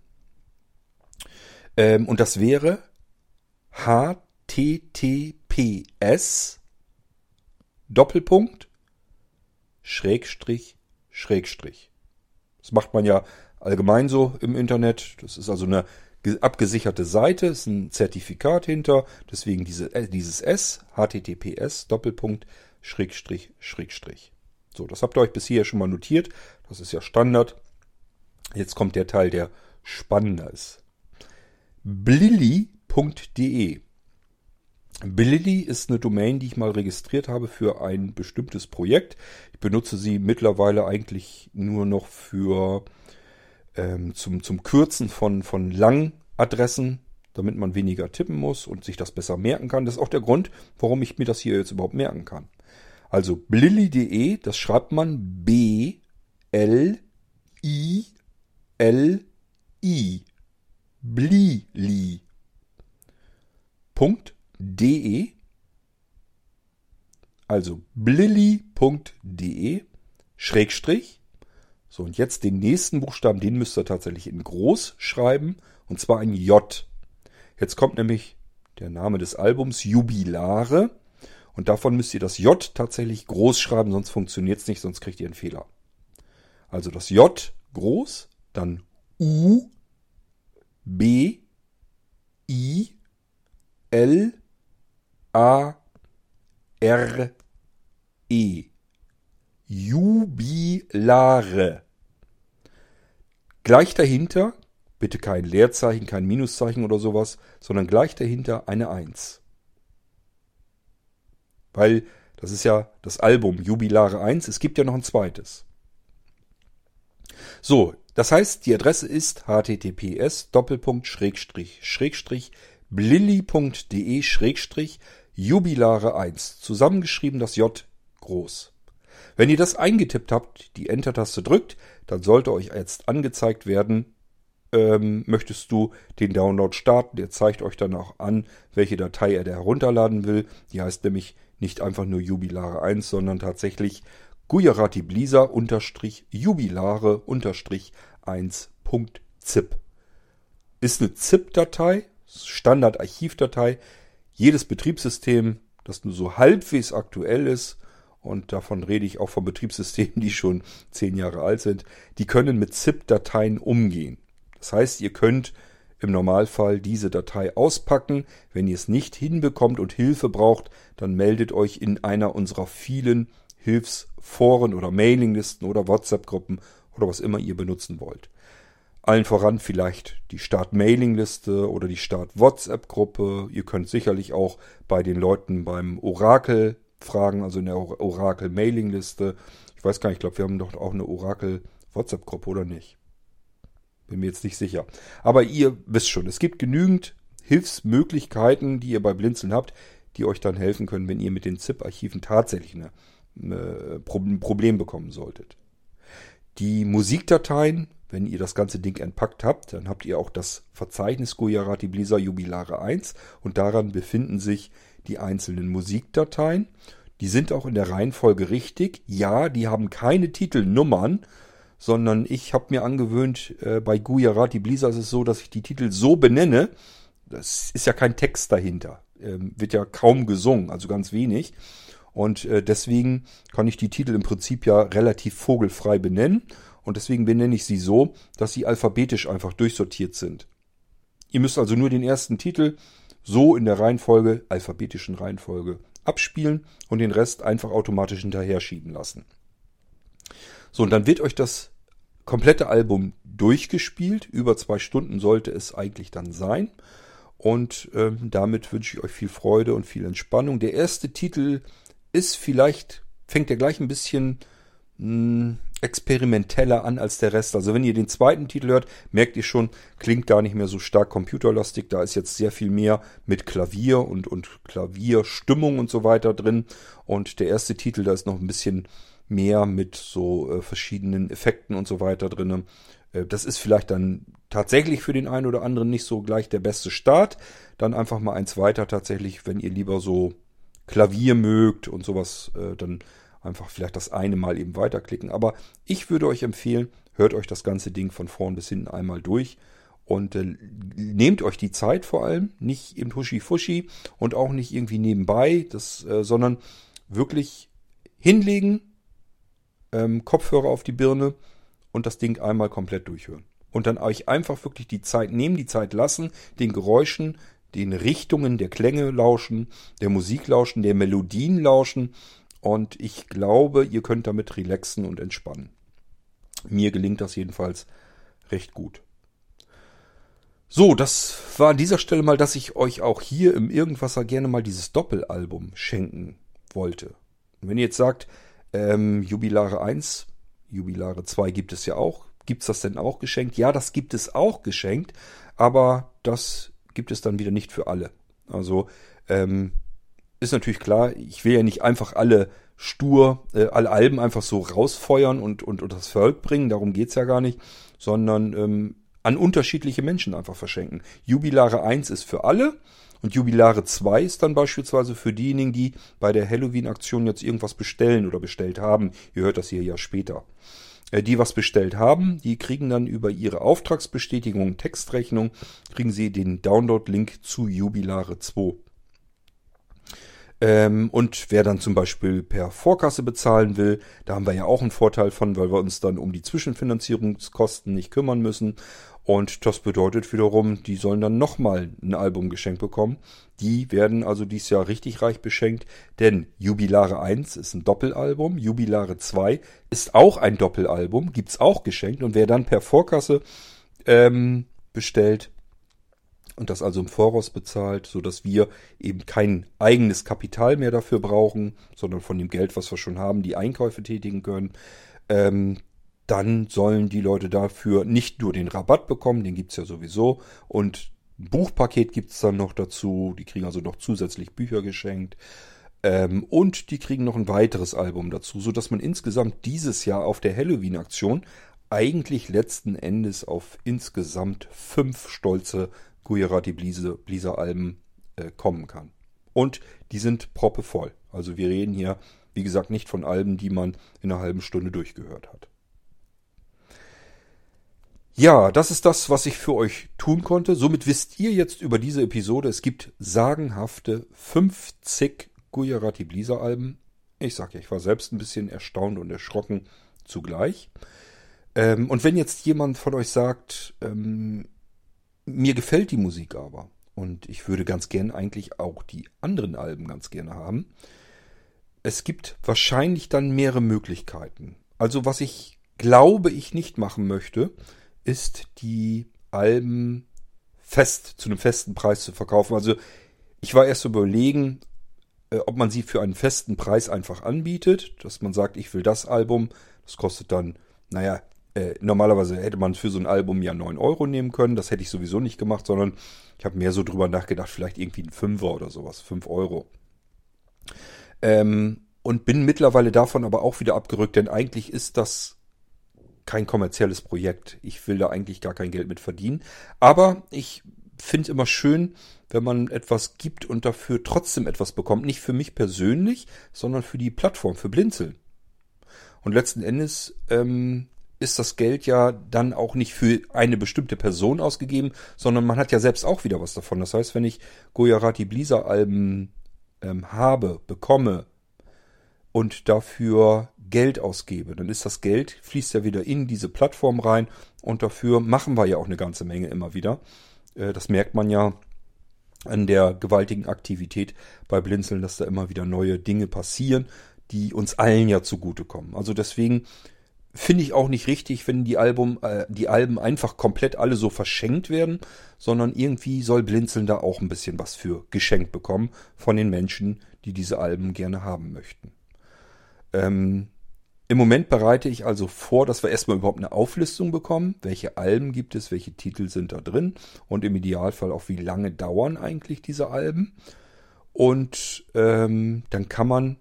[1.76, 2.82] Ähm, und das wäre
[3.70, 6.60] HTTP PS
[7.90, 8.68] Doppelpunkt
[9.82, 10.78] Schrägstrich
[11.10, 11.90] Schrägstrich.
[12.62, 13.22] Das macht man ja
[13.60, 15.16] allgemein so im Internet.
[15.20, 15.84] Das ist also eine
[16.40, 22.46] abgesicherte Seite, ist ein Zertifikat hinter, deswegen diese, äh, dieses S, HTTPS, Doppelpunkt,
[22.80, 24.32] Schrägstrich, Schrägstrich.
[24.74, 26.30] So, das habt ihr euch bis hier schon mal notiert.
[26.70, 27.60] Das ist ja Standard.
[28.54, 29.50] Jetzt kommt der Teil, der
[29.82, 30.82] spannender ist.
[31.84, 32.72] Blilli.de
[35.04, 39.16] Billy ist eine Domain, die ich mal registriert habe für ein bestimmtes Projekt.
[39.52, 42.84] Ich benutze sie mittlerweile eigentlich nur noch für
[43.76, 47.00] ähm, zum, zum Kürzen von, von Langadressen,
[47.34, 49.84] damit man weniger tippen muss und sich das besser merken kann.
[49.84, 52.48] Das ist auch der Grund, warum ich mir das hier jetzt überhaupt merken kann.
[53.10, 56.00] Also blilli.de, das schreibt man B
[56.50, 56.98] L
[57.64, 58.06] I
[58.78, 59.24] L
[59.82, 60.24] I.
[61.04, 62.20] Blili.
[63.94, 65.32] Punkt de,
[67.48, 69.84] also blilli.de,
[70.36, 71.20] Schrägstrich.
[71.88, 75.56] So, und jetzt den nächsten Buchstaben, den müsst ihr tatsächlich in groß schreiben,
[75.88, 76.86] und zwar ein J.
[77.58, 78.36] Jetzt kommt nämlich
[78.78, 80.90] der Name des Albums, Jubilare.
[81.54, 85.20] Und davon müsst ihr das J tatsächlich groß schreiben, sonst funktioniert es nicht, sonst kriegt
[85.20, 85.66] ihr einen Fehler.
[86.70, 88.84] Also das J groß, dann
[89.20, 89.68] U,
[90.84, 91.40] B,
[92.48, 92.94] I,
[93.90, 94.41] L,
[95.34, 95.76] A
[96.80, 97.30] R
[98.28, 98.64] E.
[99.66, 101.02] Jubilare.
[103.64, 104.52] Gleich dahinter,
[104.98, 109.40] bitte kein Leerzeichen, kein Minuszeichen oder sowas, sondern gleich dahinter eine Eins.
[111.72, 112.04] Weil
[112.36, 115.64] das ist ja das Album Jubilare 1, es gibt ja noch ein zweites.
[117.62, 120.50] So, das heißt, die Adresse ist https
[122.90, 124.22] blilli.de
[125.34, 126.60] Jubilare 1.
[126.60, 127.84] Zusammengeschrieben das J
[128.20, 128.72] groß.
[129.36, 134.14] Wenn ihr das eingetippt habt, die Enter-Taste drückt, dann sollte euch jetzt angezeigt werden,
[134.72, 137.16] ähm, möchtest du den Download starten.
[137.16, 140.46] Der zeigt euch dann auch an, welche Datei er da herunterladen will.
[140.72, 144.02] Die heißt nämlich nicht einfach nur Jubilare 1, sondern tatsächlich
[144.48, 147.92] Gujarati Blisa unterstrich Jubilare unterstrich
[148.26, 149.76] 1.zip.
[150.80, 153.78] Ist eine ZIP-Datei, Standard-Archivdatei.
[154.34, 157.78] Jedes Betriebssystem, das nur so halbwegs aktuell ist,
[158.20, 161.84] und davon rede ich auch von Betriebssystemen, die schon zehn Jahre alt sind,
[162.18, 164.18] die können mit ZIP-Dateien umgehen.
[164.58, 165.52] Das heißt, ihr könnt
[165.98, 168.24] im Normalfall diese Datei auspacken.
[168.52, 173.28] Wenn ihr es nicht hinbekommt und Hilfe braucht, dann meldet euch in einer unserer vielen
[173.56, 176.60] Hilfsforen oder Mailinglisten oder WhatsApp-Gruppen
[176.96, 178.30] oder was immer ihr benutzen wollt.
[179.02, 183.48] Allen voran vielleicht die Start-Mailing-Liste oder die Start-WhatsApp-Gruppe.
[183.50, 189.34] Ihr könnt sicherlich auch bei den Leuten beim Orakel fragen, also in der Orakel-Mailing-Liste.
[189.76, 192.96] Ich weiß gar nicht, ich glaube, wir haben doch auch eine Orakel-WhatsApp-Gruppe oder nicht.
[194.06, 194.86] Bin mir jetzt nicht sicher.
[195.24, 199.74] Aber ihr wisst schon, es gibt genügend Hilfsmöglichkeiten, die ihr bei Blinzeln habt,
[200.16, 202.92] die euch dann helfen können, wenn ihr mit den ZIP-Archiven tatsächlich eine,
[203.36, 205.56] ein Problem bekommen solltet.
[206.58, 211.36] Die Musikdateien, wenn ihr das ganze Ding entpackt habt, dann habt ihr auch das Verzeichnis
[211.36, 214.70] Gujarati Blisa Jubilare 1 und daran befinden sich
[215.06, 216.68] die einzelnen Musikdateien.
[217.20, 219.02] Die sind auch in der Reihenfolge richtig.
[219.06, 221.20] Ja, die haben keine Titelnummern,
[221.78, 225.62] sondern ich habe mir angewöhnt, äh, bei Gujarati Blisa ist es so, dass ich die
[225.62, 226.70] Titel so benenne,
[227.26, 231.54] das ist ja kein Text dahinter, ähm, wird ja kaum gesungen, also ganz wenig.
[232.12, 236.42] Und äh, deswegen kann ich die Titel im Prinzip ja relativ vogelfrei benennen.
[236.84, 240.48] Und deswegen benenne ich sie so, dass sie alphabetisch einfach durchsortiert sind.
[241.30, 242.76] Ihr müsst also nur den ersten Titel
[243.22, 249.24] so in der Reihenfolge, alphabetischen Reihenfolge, abspielen und den Rest einfach automatisch hinterher schieben lassen.
[250.72, 251.70] So, und dann wird euch das
[252.24, 254.26] komplette Album durchgespielt.
[254.26, 256.70] Über zwei Stunden sollte es eigentlich dann sein.
[257.38, 260.60] Und ähm, damit wünsche ich euch viel Freude und viel Entspannung.
[260.60, 261.60] Der erste Titel
[262.12, 264.38] ist vielleicht, fängt ja gleich ein bisschen
[265.02, 267.56] hm, experimenteller an als der Rest.
[267.56, 270.78] Also wenn ihr den zweiten Titel hört, merkt ihr schon, klingt gar nicht mehr so
[270.78, 271.88] stark computerlastig.
[271.88, 276.66] Da ist jetzt sehr viel mehr mit Klavier und, und Klavierstimmung und so weiter drin.
[277.04, 278.86] Und der erste Titel, da ist noch ein bisschen
[279.28, 282.64] mehr mit so äh, verschiedenen Effekten und so weiter drin.
[283.12, 286.60] Äh, das ist vielleicht dann tatsächlich für den einen oder anderen nicht so gleich der
[286.60, 287.38] beste Start.
[287.76, 290.32] Dann einfach mal eins weiter tatsächlich, wenn ihr lieber so
[290.86, 293.00] Klavier mögt und sowas, äh, dann
[293.42, 295.30] einfach vielleicht das eine Mal eben weiterklicken.
[295.30, 299.20] Aber ich würde euch empfehlen, hört euch das ganze Ding von vorn bis hinten einmal
[299.20, 299.58] durch
[300.04, 300.56] und äh,
[300.96, 306.04] nehmt euch die Zeit vor allem, nicht im Huschi-Fuschi und auch nicht irgendwie nebenbei, das,
[306.04, 306.58] äh, sondern
[307.08, 307.68] wirklich
[308.18, 308.80] hinlegen,
[309.92, 311.34] ähm, Kopfhörer auf die Birne
[311.92, 313.44] und das Ding einmal komplett durchhören.
[313.70, 317.38] Und dann euch einfach wirklich die Zeit nehmen, die Zeit lassen, den Geräuschen,
[317.74, 319.68] den Richtungen der Klänge lauschen,
[320.00, 322.14] der Musik lauschen, der Melodien lauschen.
[322.62, 325.70] Und ich glaube, ihr könnt damit relaxen und entspannen.
[326.68, 327.86] Mir gelingt das jedenfalls
[328.50, 329.02] recht gut.
[330.68, 334.46] So, das war an dieser Stelle mal, dass ich euch auch hier im Irgendwasser gerne
[334.48, 336.38] mal dieses Doppelalbum schenken
[336.72, 337.08] wollte.
[337.60, 338.28] Und wenn ihr jetzt sagt,
[338.72, 340.28] ähm, Jubilare 1,
[340.70, 342.26] Jubilare 2 gibt es ja auch.
[342.46, 343.58] Gibt es das denn auch geschenkt?
[343.58, 345.12] Ja, das gibt es auch geschenkt,
[345.56, 348.10] aber das gibt es dann wieder nicht für alle.
[348.48, 348.88] Also
[349.28, 349.72] ähm,
[350.42, 354.60] ist natürlich klar, ich will ja nicht einfach alle stur, äh, alle Alben einfach so
[354.60, 357.58] rausfeuern und, und, und das Volk bringen, darum geht's ja gar nicht,
[357.98, 361.02] sondern ähm, an unterschiedliche Menschen einfach verschenken.
[361.24, 362.74] Jubilare 1 ist für alle
[363.22, 368.26] und Jubilare 2 ist dann beispielsweise für diejenigen, die bei der Halloween-Aktion jetzt irgendwas bestellen
[368.26, 369.12] oder bestellt haben.
[369.34, 370.44] Ihr hört das hier ja später.
[371.12, 375.52] Äh, die was bestellt haben, die kriegen dann über ihre Auftragsbestätigung, Textrechnung,
[375.94, 378.74] kriegen sie den Download-Link zu Jubilare 2.
[380.62, 384.80] Ähm, und wer dann zum Beispiel per Vorkasse bezahlen will, da haben wir ja auch
[384.80, 388.76] einen Vorteil von, weil wir uns dann um die Zwischenfinanzierungskosten nicht kümmern müssen.
[389.24, 393.16] Und das bedeutet wiederum, die sollen dann nochmal ein Album geschenkt bekommen.
[393.58, 395.84] Die werden also dieses Jahr richtig reich beschenkt,
[396.20, 402.22] denn Jubilare 1 ist ein Doppelalbum, Jubilare 2 ist auch ein Doppelalbum, gibt's auch geschenkt.
[402.22, 403.40] Und wer dann per Vorkasse
[404.06, 405.50] ähm, bestellt
[406.56, 411.20] und das also im Voraus bezahlt, so dass wir eben kein eigenes Kapital mehr dafür
[411.20, 414.72] brauchen, sondern von dem Geld, was wir schon haben, die Einkäufe tätigen können,
[415.28, 415.78] ähm,
[416.26, 421.10] dann sollen die Leute dafür nicht nur den Rabatt bekommen, den gibt's ja sowieso, und
[421.38, 425.36] ein Buchpaket gibt's dann noch dazu, die kriegen also noch zusätzlich Bücher geschenkt.
[426.02, 430.40] Ähm, und die kriegen noch ein weiteres Album dazu, sodass man insgesamt dieses Jahr auf
[430.40, 431.44] der Halloween-Aktion
[431.90, 435.90] eigentlich letzten Endes auf insgesamt fünf stolze
[436.24, 438.00] Gujarati Blizzard-Alben
[438.36, 439.10] äh, kommen kann.
[439.52, 439.80] Und
[440.12, 441.12] die sind proppevoll.
[441.30, 442.18] Also wir reden hier,
[442.54, 445.68] wie gesagt, nicht von Alben, die man in einer halben Stunde durchgehört hat.
[448.34, 450.74] Ja, das ist das, was ich für euch tun konnte.
[450.74, 456.98] Somit wisst ihr jetzt über diese Episode, es gibt sagenhafte 50 Gujarati Blisa Alben.
[457.38, 459.84] Ich sag ja, ich war selbst ein bisschen erstaunt und erschrocken
[460.24, 460.88] zugleich.
[461.74, 464.66] Ähm, und wenn jetzt jemand von euch sagt, ähm,
[465.44, 470.06] mir gefällt die Musik aber und ich würde ganz gern eigentlich auch die anderen Alben
[470.06, 470.86] ganz gerne haben,
[472.02, 474.76] es gibt wahrscheinlich dann mehrere Möglichkeiten.
[474.98, 477.70] Also was ich glaube, ich nicht machen möchte,
[478.24, 480.26] ist die Alben
[480.80, 482.74] fest zu einem festen Preis zu verkaufen.
[482.74, 482.96] Also
[483.60, 484.80] ich war erst überlegen,
[485.50, 489.02] äh, ob man sie für einen festen Preis einfach anbietet, dass man sagt, ich will
[489.02, 489.68] das Album,
[490.04, 490.76] das kostet dann,
[491.10, 491.42] naja,
[491.74, 495.02] äh, normalerweise hätte man für so ein Album ja 9 Euro nehmen können, das hätte
[495.02, 496.14] ich sowieso nicht gemacht, sondern
[496.58, 499.86] ich habe mehr so drüber nachgedacht, vielleicht irgendwie ein Fünfer oder sowas, 5 Euro.
[501.40, 505.56] Ähm, und bin mittlerweile davon aber auch wieder abgerückt, denn eigentlich ist das
[506.46, 507.78] kein kommerzielles Projekt.
[507.82, 509.62] Ich will da eigentlich gar kein Geld mit verdienen.
[510.00, 510.82] Aber ich
[511.16, 512.14] finde immer schön,
[512.50, 515.24] wenn man etwas gibt und dafür trotzdem etwas bekommt.
[515.24, 518.36] Nicht für mich persönlich, sondern für die Plattform, für Blinzeln.
[519.42, 521.08] Und letzten Endes ähm,
[521.42, 525.92] ist das Geld ja dann auch nicht für eine bestimmte Person ausgegeben, sondern man hat
[525.92, 527.00] ja selbst auch wieder was davon.
[527.00, 527.60] Das heißt, wenn ich
[527.92, 529.52] Goyarati Blisa Alben
[530.00, 531.46] ähm, habe, bekomme
[532.52, 537.48] und dafür Geld ausgebe, dann ist das Geld, fließt ja wieder in diese Plattform rein
[537.82, 540.20] und dafür machen wir ja auch eine ganze Menge immer wieder.
[540.74, 541.74] Äh, das merkt man ja
[542.64, 544.34] an der gewaltigen Aktivität
[544.68, 547.06] bei Blinzeln, dass da immer wieder neue Dinge passieren,
[547.50, 549.14] die uns allen ja zugutekommen.
[549.14, 549.84] Also deswegen
[550.54, 554.30] finde ich auch nicht richtig, wenn die Album, äh, die Alben einfach komplett alle so
[554.30, 555.20] verschenkt werden,
[555.58, 560.20] sondern irgendwie soll Blinzeln da auch ein bisschen was für geschenkt bekommen von den Menschen,
[560.44, 562.12] die diese Alben gerne haben möchten.
[563.12, 563.68] Ähm,
[564.28, 567.74] im Moment bereite ich also vor, dass wir erstmal überhaupt eine Auflistung bekommen.
[567.82, 570.14] Welche Alben gibt es, welche Titel sind da drin
[570.48, 573.52] und im Idealfall auch, wie lange dauern eigentlich diese Alben.
[574.32, 576.56] Und ähm, dann kann man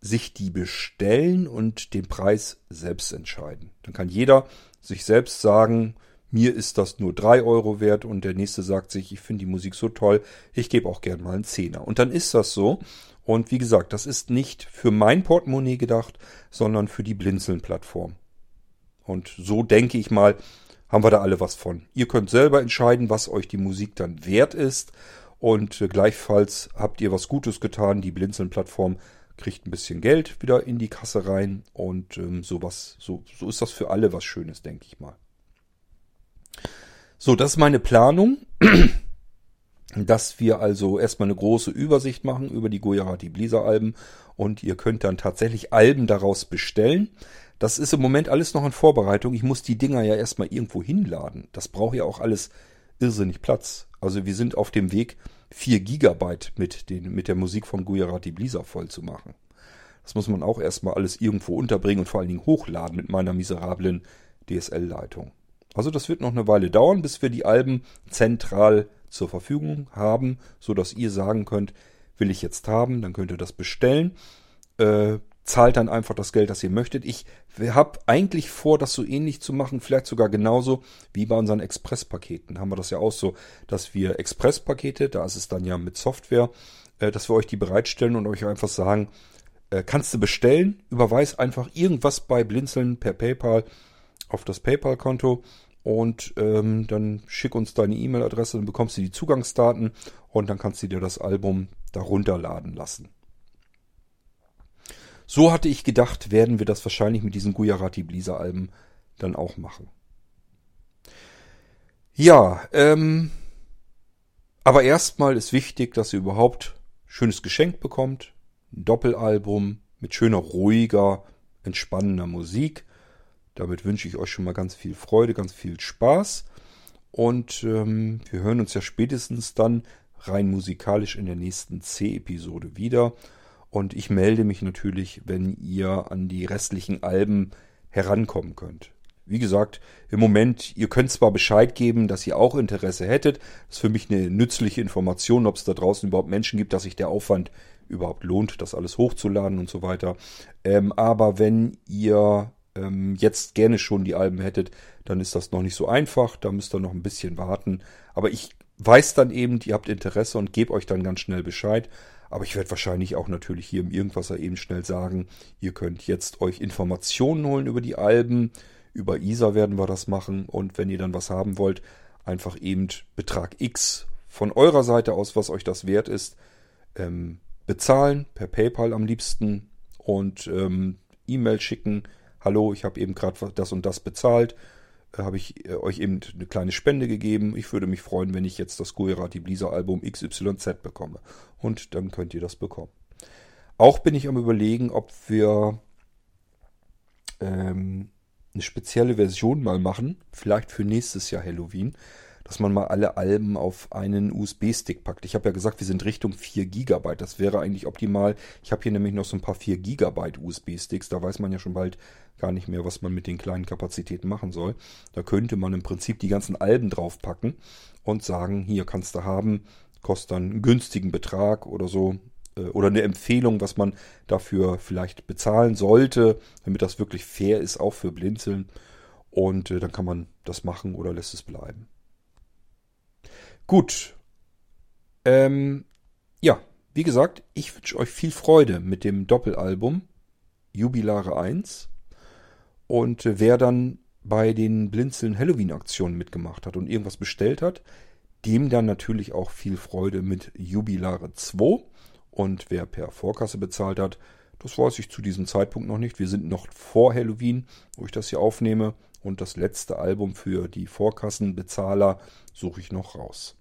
[0.00, 3.70] sich die bestellen und den Preis selbst entscheiden.
[3.82, 4.46] Dann kann jeder
[4.80, 5.94] sich selbst sagen,
[6.30, 9.50] mir ist das nur drei Euro wert und der nächste sagt sich, ich finde die
[9.50, 10.22] Musik so toll,
[10.54, 11.86] ich gebe auch gern mal einen Zehner.
[11.86, 12.80] Und dann ist das so
[13.24, 16.18] und wie gesagt, das ist nicht für mein Portemonnaie gedacht,
[16.50, 18.14] sondern für die Blinzeln-Plattform.
[19.04, 20.36] Und so denke ich mal,
[20.88, 21.82] haben wir da alle was von.
[21.94, 24.92] Ihr könnt selber entscheiden, was euch die Musik dann wert ist.
[25.38, 28.02] Und äh, gleichfalls habt ihr was Gutes getan.
[28.02, 28.96] Die Blinzeln-Plattform
[29.40, 31.64] kriegt ein bisschen Geld wieder in die Kasse rein.
[31.72, 35.16] Und ähm, sowas, so, so ist das für alle was Schönes, denke ich mal.
[37.18, 38.38] So, das ist meine Planung
[39.96, 43.94] dass wir also erstmal eine große Übersicht machen über die Gujarati Blisa Alben
[44.36, 47.10] und ihr könnt dann tatsächlich Alben daraus bestellen.
[47.58, 49.34] Das ist im Moment alles noch in Vorbereitung.
[49.34, 51.48] Ich muss die Dinger ja erstmal irgendwo hinladen.
[51.52, 52.50] Das braucht ja auch alles
[53.00, 53.88] irrsinnig Platz.
[54.00, 55.16] Also wir sind auf dem Weg,
[55.50, 59.34] 4 Gigabyte mit, den, mit der Musik von Gujarati Blisa voll zu machen.
[60.02, 63.32] Das muss man auch erstmal alles irgendwo unterbringen und vor allen Dingen hochladen mit meiner
[63.32, 64.02] miserablen
[64.48, 65.32] DSL-Leitung.
[65.74, 70.38] Also das wird noch eine Weile dauern, bis wir die Alben zentral zur Verfügung haben,
[70.58, 71.74] so dass ihr sagen könnt,
[72.18, 74.12] will ich jetzt haben, dann könnt ihr das bestellen.
[74.78, 77.04] Äh, zahlt dann einfach das Geld, das ihr möchtet.
[77.04, 77.24] Ich
[77.58, 80.82] habe eigentlich vor, das so ähnlich zu machen, vielleicht sogar genauso
[81.12, 82.58] wie bei unseren Express-Paketen.
[82.58, 83.34] Haben wir das ja auch so,
[83.66, 86.50] dass wir Express-Pakete, da ist es dann ja mit Software,
[86.98, 89.08] äh, dass wir euch die bereitstellen und euch einfach sagen,
[89.70, 93.64] äh, kannst du bestellen, überweis einfach irgendwas bei Blinzeln per PayPal
[94.28, 95.42] auf das PayPal-Konto
[95.82, 99.92] und ähm, dann schick uns deine E-Mail-Adresse, dann bekommst du die Zugangsdaten
[100.28, 103.08] und dann kannst du dir das Album darunter laden lassen.
[105.32, 108.70] So hatte ich gedacht, werden wir das wahrscheinlich mit diesen Gujarati Blisa Alben
[109.16, 109.88] dann auch machen.
[112.14, 113.30] Ja, ähm,
[114.64, 116.74] aber erstmal ist wichtig, dass ihr überhaupt
[117.06, 118.32] schönes Geschenk bekommt.
[118.72, 121.22] Ein Doppelalbum mit schöner, ruhiger,
[121.62, 122.84] entspannender Musik.
[123.54, 126.44] Damit wünsche ich euch schon mal ganz viel Freude, ganz viel Spaß.
[127.12, 129.84] Und ähm, wir hören uns ja spätestens dann
[130.22, 133.12] rein musikalisch in der nächsten C-Episode wieder.
[133.70, 137.52] Und ich melde mich natürlich, wenn ihr an die restlichen Alben
[137.88, 138.90] herankommen könnt.
[139.26, 143.38] Wie gesagt, im Moment, ihr könnt zwar Bescheid geben, dass ihr auch Interesse hättet.
[143.68, 146.82] Das ist für mich eine nützliche Information, ob es da draußen überhaupt Menschen gibt, dass
[146.82, 147.52] sich der Aufwand
[147.88, 150.16] überhaupt lohnt, das alles hochzuladen und so weiter.
[150.64, 154.72] Ähm, aber wenn ihr ähm, jetzt gerne schon die Alben hättet,
[155.04, 156.36] dann ist das noch nicht so einfach.
[156.36, 157.82] Da müsst ihr noch ein bisschen warten.
[158.14, 161.88] Aber ich weiß dann eben, ihr habt Interesse und gebe euch dann ganz schnell Bescheid.
[162.30, 165.26] Aber ich werde wahrscheinlich auch natürlich hier im Irgendwasser eben schnell sagen,
[165.60, 168.52] ihr könnt jetzt euch Informationen holen über die Alben,
[168.92, 170.46] Über ISA werden wir das machen.
[170.46, 171.82] Und wenn ihr dann was haben wollt,
[172.24, 176.36] einfach eben Betrag X von eurer Seite aus, was euch das wert ist,
[176.96, 179.68] ähm, bezahlen, per PayPal am liebsten
[179.98, 182.04] und ähm, E-Mail schicken.
[182.40, 184.56] Hallo, ich habe eben gerade das und das bezahlt.
[185.16, 187.56] Habe ich äh, euch eben eine kleine Spende gegeben.
[187.56, 191.20] Ich würde mich freuen, wenn ich jetzt das Guerati Blisa Album XYZ bekomme.
[191.58, 192.92] Und dann könnt ihr das bekommen.
[193.76, 195.80] Auch bin ich am überlegen, ob wir
[197.40, 198.10] ähm,
[198.54, 200.18] eine spezielle Version mal machen.
[200.32, 201.94] Vielleicht für nächstes Jahr Halloween
[202.50, 205.24] dass man mal alle Alben auf einen USB-Stick packt.
[205.24, 207.14] Ich habe ja gesagt, wir sind Richtung 4 GB.
[207.14, 208.34] Das wäre eigentlich optimal.
[208.64, 211.08] Ich habe hier nämlich noch so ein paar 4 GB USB-Sticks.
[211.08, 211.96] Da weiß man ja schon bald
[212.40, 214.74] gar nicht mehr, was man mit den kleinen Kapazitäten machen soll.
[215.12, 217.54] Da könnte man im Prinzip die ganzen Alben draufpacken
[218.02, 219.62] und sagen, hier kannst du haben,
[220.02, 222.16] kostet dann einen günstigen Betrag oder so
[222.56, 223.94] äh, oder eine Empfehlung, was man
[224.26, 228.68] dafür vielleicht bezahlen sollte, damit das wirklich fair ist, auch für Blinzeln.
[229.30, 231.86] Und äh, dann kann man das machen oder lässt es bleiben.
[233.70, 234.16] Gut.
[235.24, 235.84] Ähm,
[236.40, 236.58] ja,
[236.92, 240.02] wie gesagt, ich wünsche euch viel Freude mit dem Doppelalbum
[240.72, 241.88] Jubilare 1.
[242.88, 247.80] Und äh, wer dann bei den Blinzeln Halloween Aktionen mitgemacht hat und irgendwas bestellt hat,
[248.44, 251.84] dem dann natürlich auch viel Freude mit Jubilare 2.
[252.32, 254.18] Und wer per Vorkasse bezahlt hat,
[254.58, 256.18] das weiß ich zu diesem Zeitpunkt noch nicht.
[256.18, 258.94] Wir sind noch vor Halloween, wo ich das hier aufnehme.
[259.22, 262.18] Und das letzte Album für die Vorkassenbezahler
[262.52, 263.59] suche ich noch raus.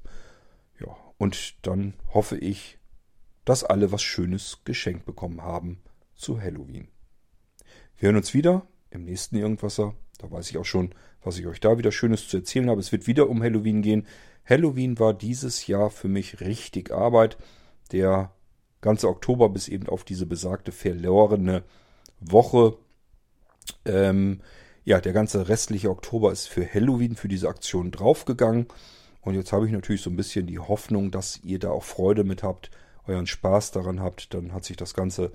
[0.80, 2.78] Ja, und dann hoffe ich,
[3.46, 5.82] dass alle was Schönes geschenkt bekommen haben
[6.16, 6.88] zu Halloween.
[7.98, 9.96] Wir hören uns wieder im nächsten Irgendwasser.
[10.20, 12.80] Da weiß ich auch schon, was ich euch da wieder Schönes zu erzählen habe.
[12.80, 14.08] Es wird wieder um Halloween gehen.
[14.46, 17.38] Halloween war dieses Jahr für mich richtig Arbeit.
[17.92, 18.32] Der
[18.82, 21.64] ganze Oktober bis eben auf diese besagte verlorene
[22.20, 22.78] Woche.
[23.86, 24.42] Ähm,
[24.84, 28.68] ja, der ganze restliche Oktober ist für Halloween, für diese Aktion draufgegangen.
[29.22, 32.24] Und jetzt habe ich natürlich so ein bisschen die Hoffnung, dass ihr da auch Freude
[32.24, 32.72] mit habt,
[33.05, 35.32] euren Spaß daran habt, dann hat sich das Ganze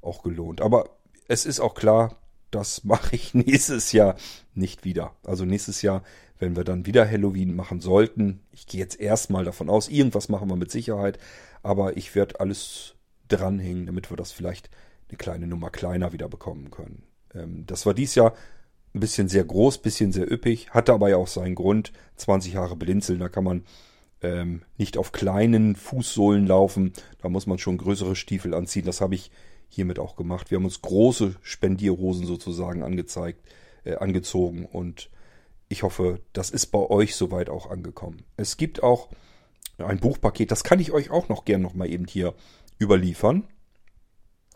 [0.00, 0.60] auch gelohnt.
[0.60, 0.90] Aber
[1.28, 2.16] es ist auch klar,
[2.50, 4.16] das mache ich nächstes Jahr
[4.54, 5.14] nicht wieder.
[5.24, 6.02] Also nächstes Jahr,
[6.38, 10.48] wenn wir dann wieder Halloween machen sollten, ich gehe jetzt erstmal davon aus, irgendwas machen
[10.48, 11.18] wir mit Sicherheit,
[11.62, 12.94] aber ich werde alles
[13.28, 14.70] dranhängen, damit wir das vielleicht
[15.08, 17.02] eine kleine Nummer kleiner wieder bekommen können.
[17.34, 18.34] Ähm, das war dies Jahr
[18.98, 21.92] ein bisschen sehr groß, bisschen sehr üppig, hatte aber ja auch seinen Grund.
[22.16, 23.64] 20 Jahre blinzeln, da kann man
[24.22, 26.92] ähm, nicht auf kleinen Fußsohlen laufen,
[27.22, 28.84] da muss man schon größere Stiefel anziehen.
[28.84, 29.30] Das habe ich
[29.68, 30.50] hiermit auch gemacht.
[30.50, 33.40] Wir haben uns große Spendierhosen sozusagen angezeigt,
[33.84, 35.10] äh, angezogen und
[35.68, 38.24] ich hoffe, das ist bei euch soweit auch angekommen.
[38.36, 39.10] Es gibt auch
[39.76, 42.34] ein Buchpaket, das kann ich euch auch noch gern noch mal eben hier
[42.80, 43.44] überliefern.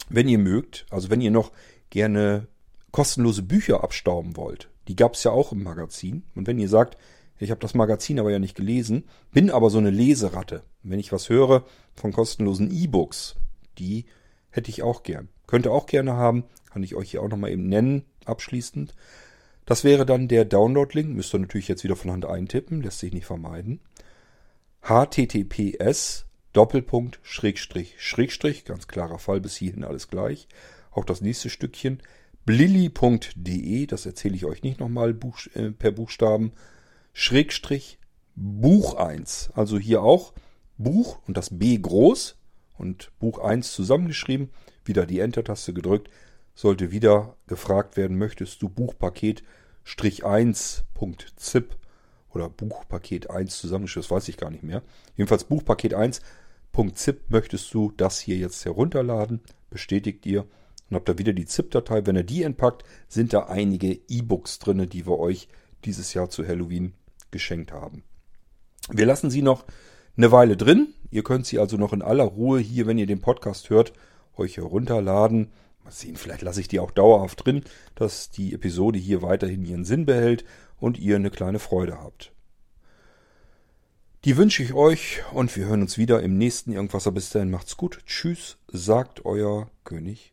[0.08, 1.52] Wenn ihr mögt, also wenn ihr noch
[1.90, 2.48] gerne
[2.92, 6.24] kostenlose Bücher abstauben wollt, die gab es ja auch im Magazin.
[6.34, 6.96] Und wenn ihr sagt,
[7.38, 10.62] ich habe das Magazin aber ja nicht gelesen, bin aber so eine Leseratte.
[10.82, 11.64] wenn ich was höre
[11.94, 13.36] von kostenlosen E-Books,
[13.78, 14.04] die
[14.50, 15.28] hätte ich auch gern.
[15.46, 18.94] Könnte auch gerne haben, kann ich euch hier auch nochmal eben nennen, abschließend.
[19.66, 23.12] Das wäre dann der Download-Link, müsst ihr natürlich jetzt wieder von Hand eintippen, lässt sich
[23.12, 23.80] nicht vermeiden.
[24.82, 30.48] https Doppelpunkt Schrägstrich Schrägstrich, ganz klarer Fall, bis hierhin alles gleich.
[30.90, 32.02] Auch das nächste Stückchen
[32.44, 36.52] blilli.de, das erzähle ich euch nicht nochmal Buch, äh, per Buchstaben,
[37.12, 37.98] Schrägstrich
[38.34, 39.50] Buch 1.
[39.54, 40.32] Also hier auch
[40.78, 42.36] Buch und das B groß
[42.78, 44.50] und Buch 1 zusammengeschrieben,
[44.84, 46.10] wieder die Enter-Taste gedrückt,
[46.54, 49.42] sollte wieder gefragt werden, möchtest du Buchpaket
[49.84, 51.76] Strich 1.zip
[52.30, 54.82] oder Buchpaket 1 zusammengeschrieben, das weiß ich gar nicht mehr.
[55.16, 59.40] Jedenfalls Buchpaket 1.zip möchtest du das hier jetzt herunterladen,
[59.70, 60.46] bestätigt ihr
[60.88, 62.06] und habt da wieder die ZIP-Datei.
[62.06, 65.48] Wenn ihr die entpackt, sind da einige E-Books drin, die wir euch
[65.84, 66.94] dieses Jahr zu Halloween
[67.30, 68.04] geschenkt haben.
[68.90, 69.64] Wir lassen sie noch
[70.16, 70.94] eine Weile drin.
[71.10, 73.92] Ihr könnt sie also noch in aller Ruhe hier, wenn ihr den Podcast hört,
[74.36, 75.52] euch herunterladen.
[75.84, 77.62] Mal sehen, vielleicht lasse ich die auch dauerhaft drin,
[77.94, 80.44] dass die Episode hier weiterhin ihren Sinn behält
[80.78, 82.32] und ihr eine kleine Freude habt.
[84.24, 87.10] Die wünsche ich euch und wir hören uns wieder im nächsten Irgendwasser.
[87.10, 87.98] Bis dahin macht's gut.
[88.06, 90.32] Tschüss, sagt euer König